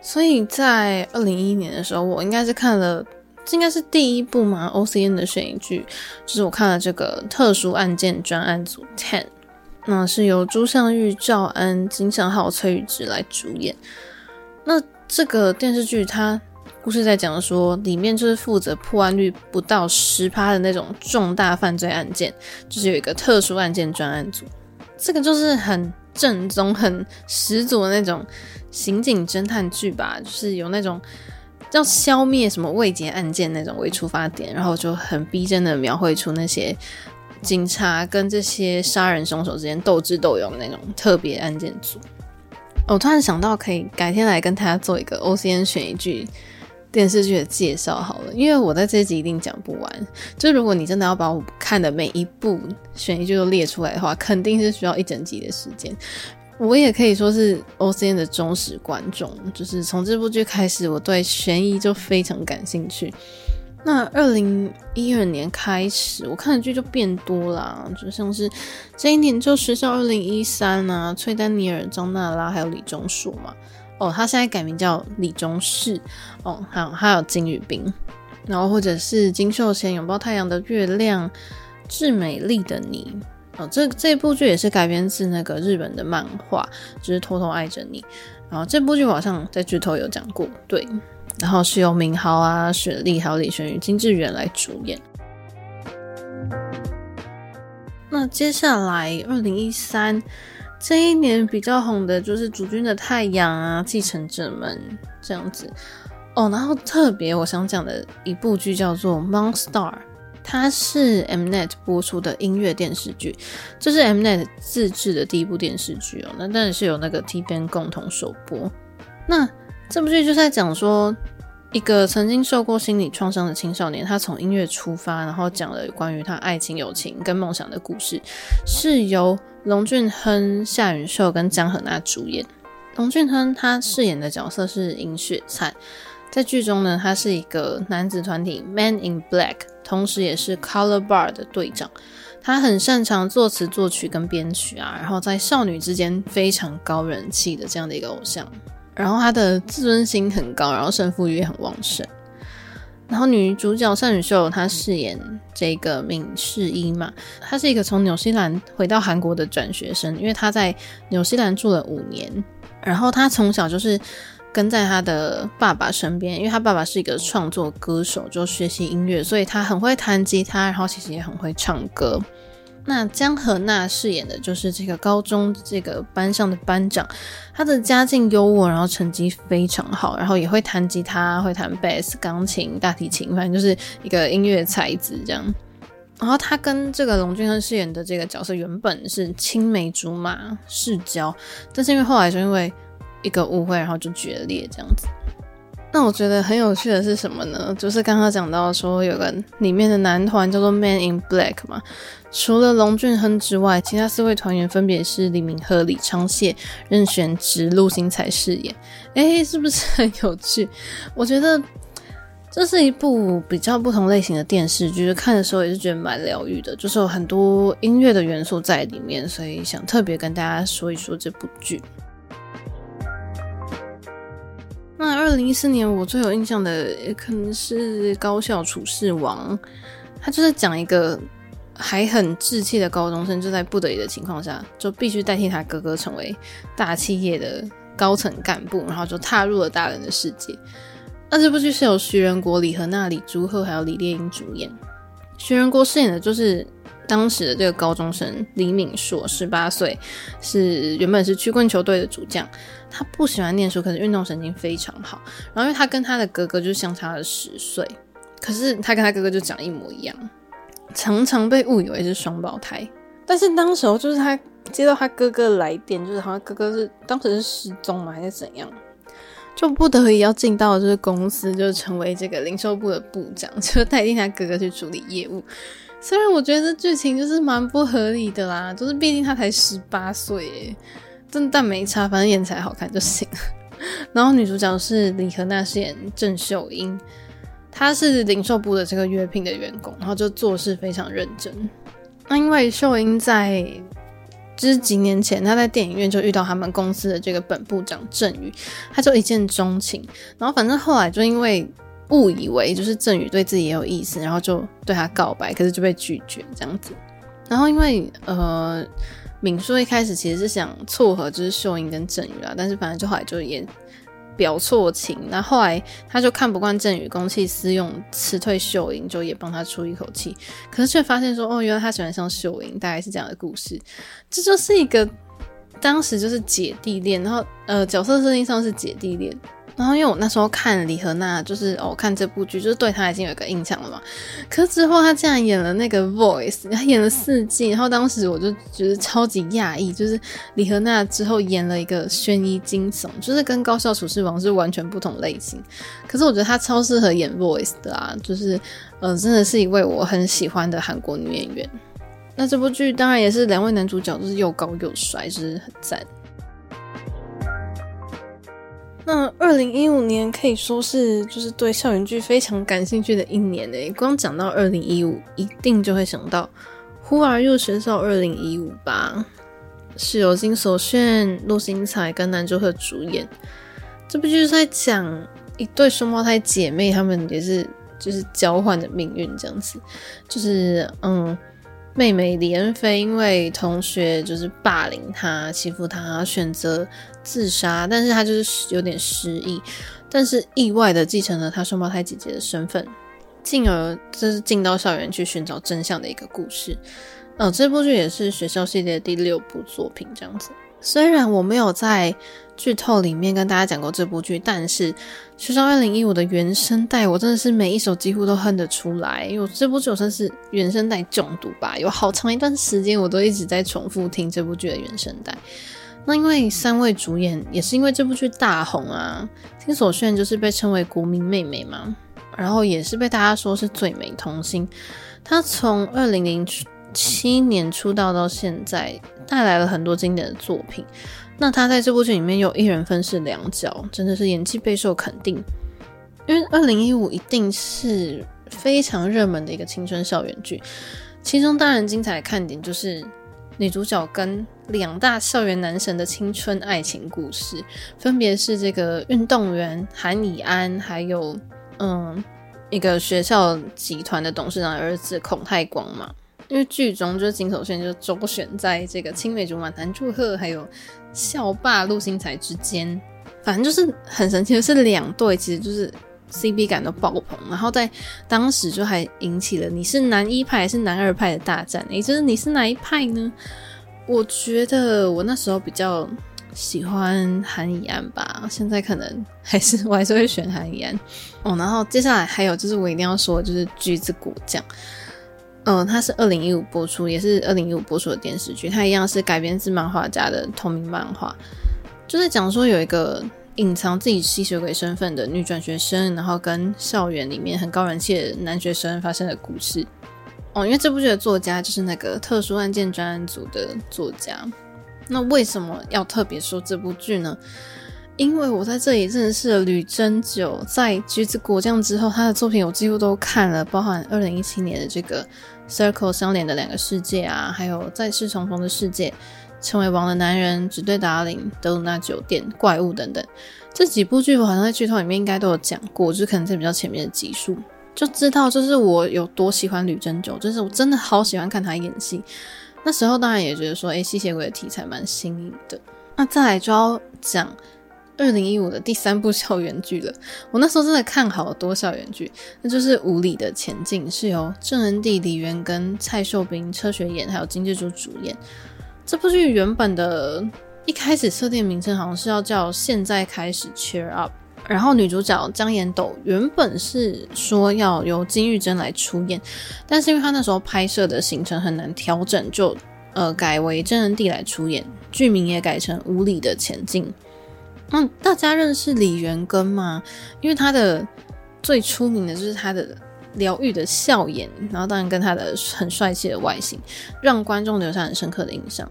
[0.00, 3.04] 所以在二零一一年的时候，我应该是看了。
[3.44, 5.84] 这应该是第一部嘛？OCN 的悬疑剧，
[6.24, 9.26] 就是我看了这个特殊案件专案组 Ten，
[9.84, 13.76] 那是由朱相玉、赵安、金相浩、崔宇植来主演。
[14.64, 16.40] 那这个电视剧它
[16.82, 22.32] 故事在讲说，里面就是负责破案率不到十趴的那种重大犯罪案件，
[22.66, 24.46] 就是有一个特殊案件专案组，
[24.96, 28.24] 这个就是很正宗、很十足的那种
[28.70, 30.98] 刑警侦探剧吧，就是有那种。
[31.76, 36.76] 要消灭什么未解案件那种为出发点，然后就很逼真的描绘出那些
[37.42, 41.98] 警察跟这些杀人凶手之间斗智斗勇的那种特别案件组。
[42.86, 46.28] 我突然想到，可以改天来跟大家做一个 OCN 悬疑剧
[46.92, 50.06] 电视剧的介绍好了，因为我在这集一定讲不完。
[50.38, 52.60] 就如果你真的要把我看的每一部
[52.94, 55.96] 悬疑剧都列出来的话，肯定是需要一整集的时间。
[56.58, 63.12] 我也可以说是 OCN 的忠实观众，就是从这部剧开始，我对悬疑就非常感兴趣。
[63.86, 68.48] 那二零一二年开始，我看的剧就变多了，就像是
[68.96, 73.54] 这一年就学校二零一三啊，崔丹尼尔、张娜拉还有李钟硕嘛。
[73.98, 76.00] 哦，他现在改名叫李钟士。
[76.44, 77.92] 哦，还有还有金宇彬，
[78.46, 81.30] 然后或者是金秀贤拥抱太阳的月亮，
[81.86, 83.14] 致美丽的你。
[83.56, 86.68] 哦，这这部剧也是改编自那个日本的漫画，
[87.00, 88.00] 就是《偷偷爱着你》。
[88.50, 90.86] 然后这部剧我好像在剧透有讲过，对。
[91.40, 94.96] 然后是由明豪啊、雪莉还有李玄宇、金智媛来主演。
[98.08, 100.22] 那接下来二零一三
[100.78, 104.78] 这一年比较红的就是《主君的太阳》啊，《继承者们》
[105.20, 105.68] 这样子
[106.36, 106.48] 哦。
[106.48, 109.70] 然后特别我想讲的一部剧叫做《Monster》，
[110.44, 113.34] 它是 Mnet 播出的音乐电视剧，
[113.80, 116.30] 这是 Mnet 自制的第一部电视剧哦。
[116.38, 118.70] 那当然是由那个 TBN 共同首播。
[119.26, 119.48] 那
[119.88, 121.16] 这部剧就在讲说，
[121.72, 128.20] 一个曾经受过心理创伤的青少年，他从音乐出发，然后讲了关于他爱情、友情跟梦想的故事，
[128.66, 132.44] 是由龙俊亨、夏允秀跟姜河那主演。
[132.96, 135.74] 龙俊亨他饰演的角色是尹雪灿，
[136.30, 141.90] 在剧中呢，他是一个男子团体 Man in Black，同时也是 Color Bar 的队长。
[142.42, 148.46] 他很擅长作词、作曲跟编曲啊，然后在少女之间非常高人气的这样的一个偶像。
[148.94, 152.06] 然后他的自尊心很高，然后胜负欲也很旺盛。
[153.08, 155.18] 然后女主角单允秀她饰演
[155.54, 160.74] 这个闵世一嘛，她是一个从纽西兰回到韩国的转学生，因为她在
[161.10, 162.32] 纽西兰住了五年。
[162.82, 163.98] 然后她从小就是
[164.54, 172.20] 跟在他的爸爸身边，因为他爸爸是一个创作歌手，就学习音乐，所以他很会弹吉他，然后其实也很会唱歌。
[172.86, 177.04] 那姜河那饰演的就是这个高中这个班上的班长，
[177.52, 185.42] 他的家境优渥，然后成绩非常好，然后也会弹吉他，会弹贝斯、钢琴、大提琴，反正就是一个音乐才子这样。
[186.20, 191.34] 然后他跟这个龙俊亨饰演的这个角色原本是青梅竹马世交，
[191.72, 192.72] 但是因为后来就因为
[193.24, 195.08] 一个误会，然后就决裂这样子。
[195.92, 197.72] 那我觉得很有趣的是什么呢？
[197.78, 201.80] 就是刚刚讲到说有个里面的男团叫做 Man in Black 嘛，
[202.32, 206.52] 除了龙俊亨之外，其他四位团员分别是李敏赫、李昌燮、
[206.88, 208.74] 任玄植、陆星材饰演。
[209.14, 210.68] 诶，是不是很有趣？
[211.14, 211.62] 我觉得
[212.50, 221.80] 这是一部比较不同类型的电视剧，看的时候也是觉得蛮疗愈的，就是有很多音乐的元素在里面，所以想特别跟大家说一说这部剧。
[224.96, 229.58] 那二零一四年我最有印象的也可能是《高校处事王》，
[230.20, 231.18] 他就是讲一个
[231.74, 236.34] 还很稚气的高中生，就在不得已的情况下，就必须代替他哥哥成为
[236.76, 237.64] 大企业的
[237.96, 240.56] 高层干部，然后就踏入了大人的世界。
[241.28, 244.70] 那这部剧是由徐仁国、李荷娜、李朱赫还有李烈英主演，
[245.38, 246.66] 徐仁国饰演的就是。
[247.06, 249.98] 当时的这个高中生李敏硕，十八岁，
[250.40, 252.48] 是原本是曲棍球队的主将。
[252.94, 255.20] 他不喜欢念书，可是运动神经非常好。
[255.52, 257.84] 然后因为他跟他的哥哥就相差了十岁，
[258.40, 260.16] 可是他跟他哥哥就长一模一样，
[260.94, 262.88] 常常被误以为是双胞胎。
[263.26, 264.38] 但是当时候就是他
[264.70, 268.70] 接到他哥哥来电，就是好像哥哥是当时是失踪嘛，还是怎样，
[269.56, 275.42] 就不得已要进到就是公司，就成为这个零售部的部长，就代替他哥哥去处理业务。
[276.00, 280.76] 虽然我觉得这剧情就是蛮不合理的啦，就是毕竟他才十八岁，
[281.50, 283.26] 但没差，反正演起来好看就行。
[284.12, 286.98] 然后女主角是李荷娜饰演郑秀英，
[287.70, 291.52] 她是零售部的这个约聘的员工，然后就做事非常认真。
[292.28, 293.66] 那因为秀英在
[294.56, 298.52] 就是几年前，她在电影院就遇到他们公司的这个本部长郑宇，
[298.92, 300.06] 她就一见钟情，
[300.38, 301.68] 然后反正后来就因为。
[302.10, 306.92] 误以为就是郑宇对自己也有意思，然后就对他告白，可是就被拒绝这样子。
[307.48, 308.84] 然后因为呃，
[309.44, 313.62] 敏硕一开始其实是想撮合就是秀英跟郑宇啦，但是反正就后来就也
[314.38, 315.18] 表错情。
[315.28, 320.34] 那后，来他就看不惯郑宇公器私用，辞退秀英，就也帮他出一口气。
[320.70, 323.78] 可是却发现说，哦，原来他喜欢上秀英，大概是这样的故事。
[324.30, 325.06] 这就是一个
[325.78, 329.38] 当时就是姐弟恋，然后呃，角色设定上是姐弟恋。
[329.76, 334.00] 然后因为我那时候看李荷娜，就是我、哦、看这部剧，就是对她已经有一个印象了嘛。
[334.48, 340.18] 可是之后她竟然演了那个 Voice，她演了四季，然后当时我就觉得超级讶异，就是
[340.54, 345.62] 李荷娜之后演了一个悬疑惊悚，就是跟高校处事王是完全不同类型。
[346.06, 348.60] 可是我觉得她超适合演 Voice 的啊，就是
[349.00, 351.68] 呃，真的是一位我很喜欢的韩国女演员。
[352.36, 356.00] 那这部剧当然也是两位男主角都是又高又帅，就是很赞。
[359.06, 366.44] 那二零一五年可以说是就是对校园剧非常感兴趣的一年诶，光讲到二零一五，一定就会想到
[367.02, 369.24] 《忽而又学校二零一五》吧，
[369.96, 373.28] 是由金所炫、陆星材跟南柱赫主演。
[374.08, 375.26] 这部剧是在讲
[375.58, 379.78] 一对双胞胎姐妹，她们也是就是交换的命运这样子，
[380.28, 381.36] 就是嗯，
[381.94, 386.86] 妹妹李恩菲因为同学就是霸凌她、欺负她，选择
[387.24, 389.60] 自杀，但是他就是有点失忆，
[390.08, 392.86] 但是意外的继承了他双胞胎姐姐的身份，
[393.42, 396.78] 进而就是进到校园去寻找真相的一个故事。
[397.38, 400.50] 哦，这部剧也是学校系列第六部作品，这样子。
[400.80, 402.14] 虽然我没有在
[402.58, 404.92] 剧透里面跟大家讲过这部剧，但是
[405.38, 409.24] 《学校二零一五》的原声带，我真的是每一首几乎都哼得出来。
[409.24, 415.34] 因为我这部剧我算是原声带中毒吧，有好长一段时间我都一直在重复听这部剧的原声带。
[416.06, 419.28] 那因为三位主演也是因为这部剧大红啊，
[419.58, 421.96] 金所炫就是被称为国民妹妹嘛，
[422.36, 424.68] 然后也是被大家说是最美童星。
[425.22, 426.46] 她从二零零
[426.92, 430.84] 七年出道到现在，带来了很多经典的作品。
[431.38, 435.42] 那她在这部剧里面又一人分饰两角，真的是演技备受肯定。
[436.26, 440.62] 因为二零一五一定是非常热门的一个青春校园剧，
[441.22, 443.04] 其中当然精彩的看点就是
[443.56, 447.62] 女主角跟两大校园男神的青春爱情故事，
[447.98, 451.38] 分别是这个运动员韩以安，还有
[451.78, 452.22] 嗯
[452.70, 456.12] 一个学校集团的董事长的儿子孔太光嘛。
[456.48, 460.68] 因为剧中就是金所炫就周旋在这个青梅竹马南柱赫还有
[461.12, 463.00] 校霸陆星材之间，
[463.42, 465.90] 反正就是很神奇的是两对其实就是
[466.30, 467.88] CP 感都爆棚，然后在
[468.26, 473.32] 当时就还引起了你是男一派还是男二派的大战，也就是你是哪一派呢？
[474.06, 476.08] 我觉得我那时候比较
[476.52, 480.98] 喜欢韩以安吧，现在可能还是我还是会选韩以安
[481.42, 481.56] 哦。
[481.56, 484.62] 然后接下来还有就是我一定要说就是橘子果酱。
[485.66, 488.68] 嗯，它是二零一五播出，也是二零一五播出的电视剧。
[488.68, 491.34] 它一样是改编自漫画家的同名漫画，
[492.06, 493.24] 就是讲说有一个
[493.56, 499.86] 隐藏自己吸血鬼身份的女转学生，然后跟校园里面很高人气的男学生发生的故事。
[500.52, 504.44] 哦，因为这部剧的作家就是那个特殊案件专案组的作家。
[505.08, 507.36] 那为什么要特别说这部剧呢？
[508.16, 515.26] 因为我在这里认识了吕真九，在橘子果酱之后，他的作品我几乎都看了，包含二零一七年的这个
[515.68, 519.12] Circle 相连的两个世界啊，还有再世重逢的世界，
[519.64, 523.24] 成为王的男人，只对达令，德鲁纳酒店，怪物等等，
[523.72, 527.56] 这几部剧我好像在剧透里面应该都有讲过，就是可能在比较前面的集数
[527.94, 532.22] 就知道，就是我有多喜欢吕珍九，就是我真的好喜欢看他演戏。
[532.84, 535.80] 那时候当然也觉得说，哎，吸血鬼的题材蛮新颖的。
[536.14, 537.50] 那再来就要讲。
[538.16, 540.14] 二零一五的第三部校园剧了，
[540.52, 542.30] 我那时候真的看好多校园剧，
[542.62, 548.36] 那就是《无理的前进》，是由郑恩地、李元根、蔡秀彬、车学演还有金志洙主演。
[549.06, 550.42] 这部剧原本的
[550.86, 554.32] 一开始设定名称好像是要叫《现在开始 Cheer Up》，
[554.66, 559.40] 然后女主角姜妍斗原本是说要由金玉珍来出演，
[559.86, 562.76] 但是因为她那时候拍摄的行程很难调整，就
[563.12, 567.04] 呃改为真人地来出演，剧名也改成《无理的前进》。
[567.90, 570.02] 嗯，大家认识李元根吗？
[570.40, 571.06] 因为他的
[571.62, 572.96] 最出名的就是他的
[573.36, 576.78] 疗愈的笑颜，然后当然跟他的很帅气的外形，
[577.22, 578.88] 让观众留下很深刻的印象。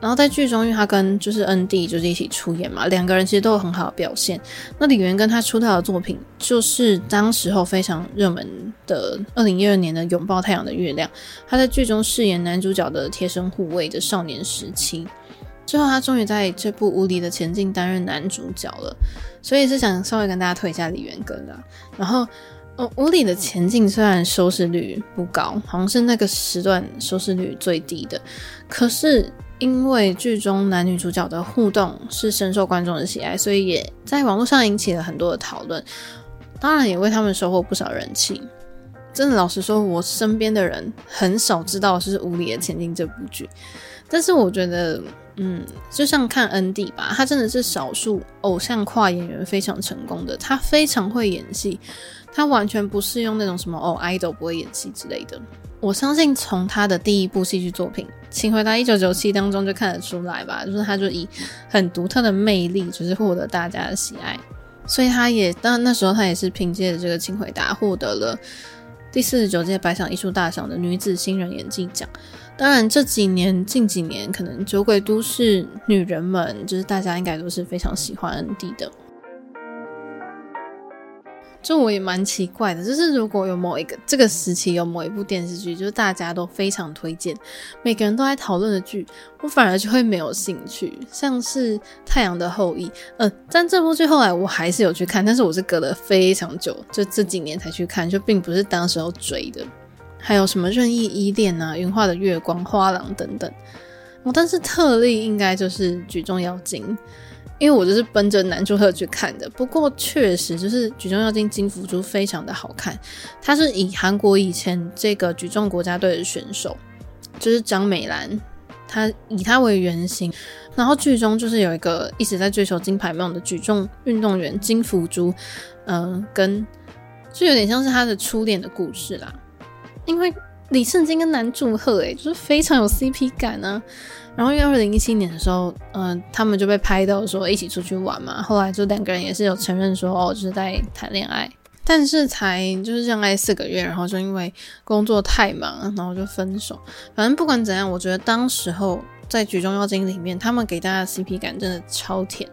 [0.00, 4.40] 然后在剧中，因为他跟就是恩地就是一起出演嘛，两个人其实都有很好的表现。
[4.78, 11.06] 那李元跟他出道的作品就是当时候非常热门的二零一二年的《拥抱太阳的月亮》，
[11.46, 15.06] 他在剧中饰演男主角的贴身护卫的少年时期。
[15.66, 18.96] 之后，他终于在这部《无理的前进》担任男主角了，
[19.42, 21.62] 所以是想稍微跟大家推一下李元根啦。
[21.98, 22.26] 然后，
[22.80, 28.18] 哦，《无理的前进》虽然收视率不高，好像是那个时段收视率最低的，
[28.70, 35.84] 可是因为剧中男女主角的互动是深受观众的喜爱，所以也在网络上引起了很多的讨论，
[36.58, 38.40] 当然也为他们收获不少人气。
[39.12, 43.46] 真的，老实说，我身边的人很少知道是《无理的前进》这部剧，
[44.10, 45.00] 但是我觉得。
[45.42, 50.36] 嗯，就像看恩地吧，他真的是少数偶像跨演员非常成功的。
[50.36, 51.80] 他非常会演戏，
[52.34, 55.40] 他完全不是用那种什么哦，idol 不会演戏之类的。
[55.78, 61.26] 我相信从他的第一部戏剧作品《请回答一九九七》当中就看得出来吧，就是他就以
[61.70, 64.38] 很独特的魅力，就是获得大家的喜爱。
[64.84, 68.38] 所以他也，当然那时候他也是凭借着这个《请回答》获得了
[69.10, 72.06] 第四十九届百想艺术大赏的女子新人演技奖。
[72.60, 78.92] 当然，这几年近几年，可能酒鬼都市女人们，就是大家应该都是非常喜欢恩地的。
[81.62, 87.34] 就我也蛮奇怪的，就是如果有某一个这个时期有某一部电视剧，就是大家都非常推荐，
[87.82, 89.06] 每个人都在讨论的剧，
[89.40, 90.92] 我反而就会没有兴趣。
[91.10, 99.64] 像是《太阳的后裔》，嗯，但这部剧后来我还是有去看，但是我是隔了非常久，就这几年才去看，就并不是当时候追的。
[100.20, 103.50] 还有什么任意依恋啊、云画的月光、花郎等等。
[104.22, 106.84] 哦，但是特例应该就是《举重妖精》，
[107.58, 109.48] 因为我就是奔着男主角去看的。
[109.48, 112.98] 不过确实就是《举重妖精》金福珠非常的好看，
[113.40, 116.76] 他是以韩国以前这个举重国家队的选手，
[117.38, 118.38] 就是张美兰，
[118.86, 120.30] 他以他为原型，
[120.76, 125.32] 然后剧中就是有一个一直在追求金牌梦的举重运动员金福珠，
[125.86, 126.66] 嗯、跟
[127.32, 129.32] 就有点像是他的初恋的故事啦，
[130.06, 130.34] 因为。
[130.70, 133.82] 李圣经跟南柱赫，诶，就是非常有 CP 感呢、啊。
[134.36, 138.40] 然后因为二零一七年的时候，嗯、他们就被拍到说一起出去玩嘛。
[138.40, 141.50] 后来就两个人也是有承认说，哦，就是在谈恋爱。
[141.82, 146.78] 但是才就是相爱四个月，然后就因为工作太忙，然后就分手。
[147.16, 152.48] 反正不管怎样，我觉得当时候在《举重妖精》里面，他们给大家的 CP 感真的超甜。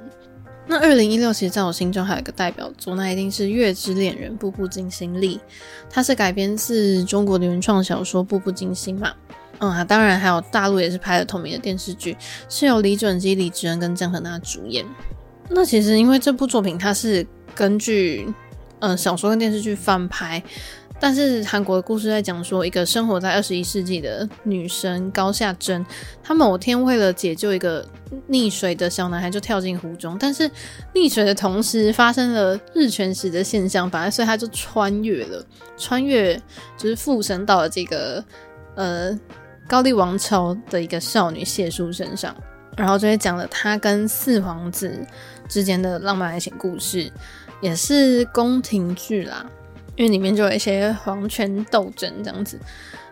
[0.67, 5.39] 那二零一六其实在我心中还有一个代表作，那一定是《月之恋人》步步惊心力，
[5.89, 9.13] 它是改编自中国的原创小说《步步惊心》嘛。
[9.59, 12.15] 嗯，当然还有大陆也是拍了同名的电视剧，
[12.49, 14.85] 是由李准基、李智恩跟姜河娜主演。
[15.49, 18.27] 那其实因为这部作品它是根据
[18.79, 20.43] 嗯、小说跟电视剧翻拍。
[20.99, 25.85] 但是韩国的故事在讲说，一个生活在二十一世纪的女生高夏珍，
[26.23, 27.87] 她某天为了解救一个
[28.27, 30.17] 溺水的小男孩，就跳进湖中。
[30.19, 30.49] 但是
[30.95, 35.45] 溺水的同时发生了日全食的现象，反而所以她就穿越了，
[35.77, 36.35] 穿越
[36.75, 38.23] 就是附身到了这个
[38.75, 39.17] 呃
[39.67, 42.35] 高丽王朝的一个少女谢淑身上，
[42.75, 44.91] 然后就会讲了她跟四皇子
[45.47, 47.11] 之间的浪漫爱情故事，
[47.61, 49.45] 也是宫廷剧啦。
[49.97, 52.57] 因为里面就有一些皇权斗争这样子，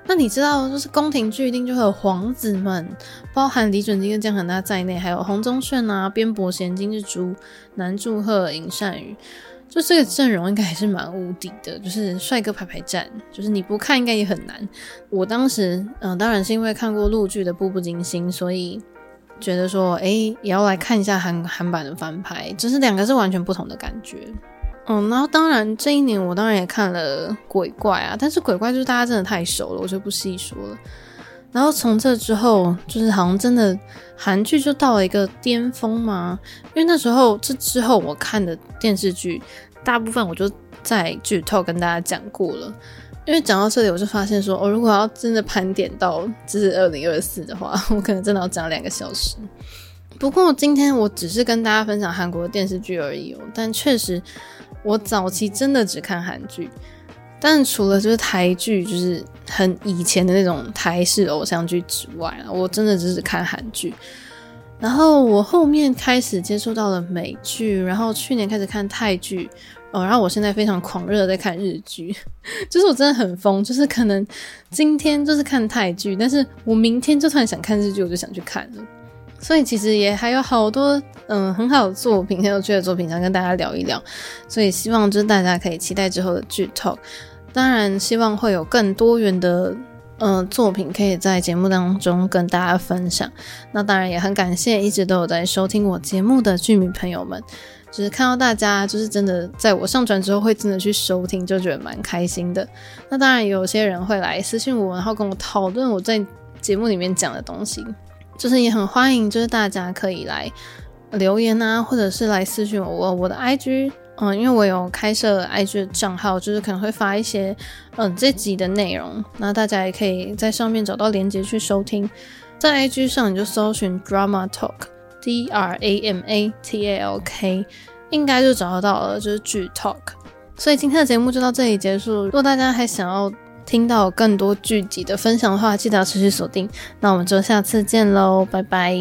[0.05, 2.87] 那你知道，就是宫廷剧一定就会有皇子们，
[3.33, 7.35] 包含李准基跟姜河那在内，还有洪宗炫啊、边伯贤、金日洙、
[7.73, 9.15] 南柱赫、尹善宇，
[9.67, 14.69] 就这个阵容应该还是蛮无敌的，就是帅哥排排站，就是你不看应该也很难。
[15.09, 18.79] 我当时，嗯、呃，当然是因为看过陆剧的《步步惊心》，所以
[19.39, 20.07] 觉得说，哎，
[20.43, 24.19] 也要来看一下韩韩版的翻拍，就是两个是完全不同的感觉。
[24.87, 30.77] 嗯，然后当然这一年我当然也看了鬼怪啊，但是鬼怪就是大家真的太熟了，我就不细说了。
[31.51, 33.77] 然后从这之后，就是好像真的
[34.15, 36.37] 韩剧就到了一个巅峰嘛，
[36.75, 39.41] 因为那时候这之后我看的电视剧
[39.83, 40.51] 大部分我就
[40.83, 42.73] 在剧透跟大家讲过了。
[43.25, 49.37] 因为讲到这里，我就发现说，我、哦、如果要真的盘点到就是二零二四的话，我可能真的要讲两个小时。
[50.19, 54.21] 不过今天我只是跟大家分享韩国的电视剧而已哦，但确实。
[54.85, 56.69] 我早期真的只看韩剧，
[57.41, 63.93] 但除了就是台剧，就是很以前的那种台式偶像剧之外啊，我真的只是看韩剧。
[64.79, 69.49] 然后我后面开始接触到了美剧，然后去年开始看泰剧，
[69.91, 72.15] 哦，然后我现在非常狂热的在看日剧，
[72.69, 74.25] 就是我真的很疯，就是可能
[74.69, 78.85] 今天就是看泰剧，但是我明天就算想看日剧，我就想去看了。
[79.45, 84.01] 所以其实也还有好多嗯很好的作品，很有趣的作品想跟大家聊一聊，
[84.47, 86.97] 所以希望就是大家可以期待之后的剧透。
[87.53, 89.75] 当然希望会有更多元的
[90.17, 93.31] 嗯、作品可以在节目当中跟大家分享。
[93.71, 97.39] 那当然也很感谢一直都有在收听我节目的剧迷朋友们，
[97.91, 102.67] 就是看到大家就是真的在我上传之后会真的去收听，就觉得蛮开心的。
[103.09, 106.25] 那当然有些人会来私信我，然后跟我讨论我在
[106.61, 107.85] 节目里面讲的东西。
[108.37, 110.51] 就是也很欢迎，就是大家可以来
[111.11, 117.55] 留言啊，或者是来私信我，我我的 IG，嗯，因为我有开设 IG 的账号，就是可能会发一些
[117.95, 122.09] 嗯这集的内容，那大家也可以在上面找到链接去收听。
[122.57, 127.65] 在 IG 上你就搜寻 Drama Talk，D R A M A T A L K，
[128.09, 129.97] 应该就找得到了，就是剧 Talk。
[130.57, 132.23] 所以今天的节目就到这里结束。
[132.23, 133.29] 如果大家还想要，
[133.65, 136.69] 听到更多剧集的分享的话，记得要持续锁定。
[136.99, 138.95] 那我们就下次见喽，拜拜。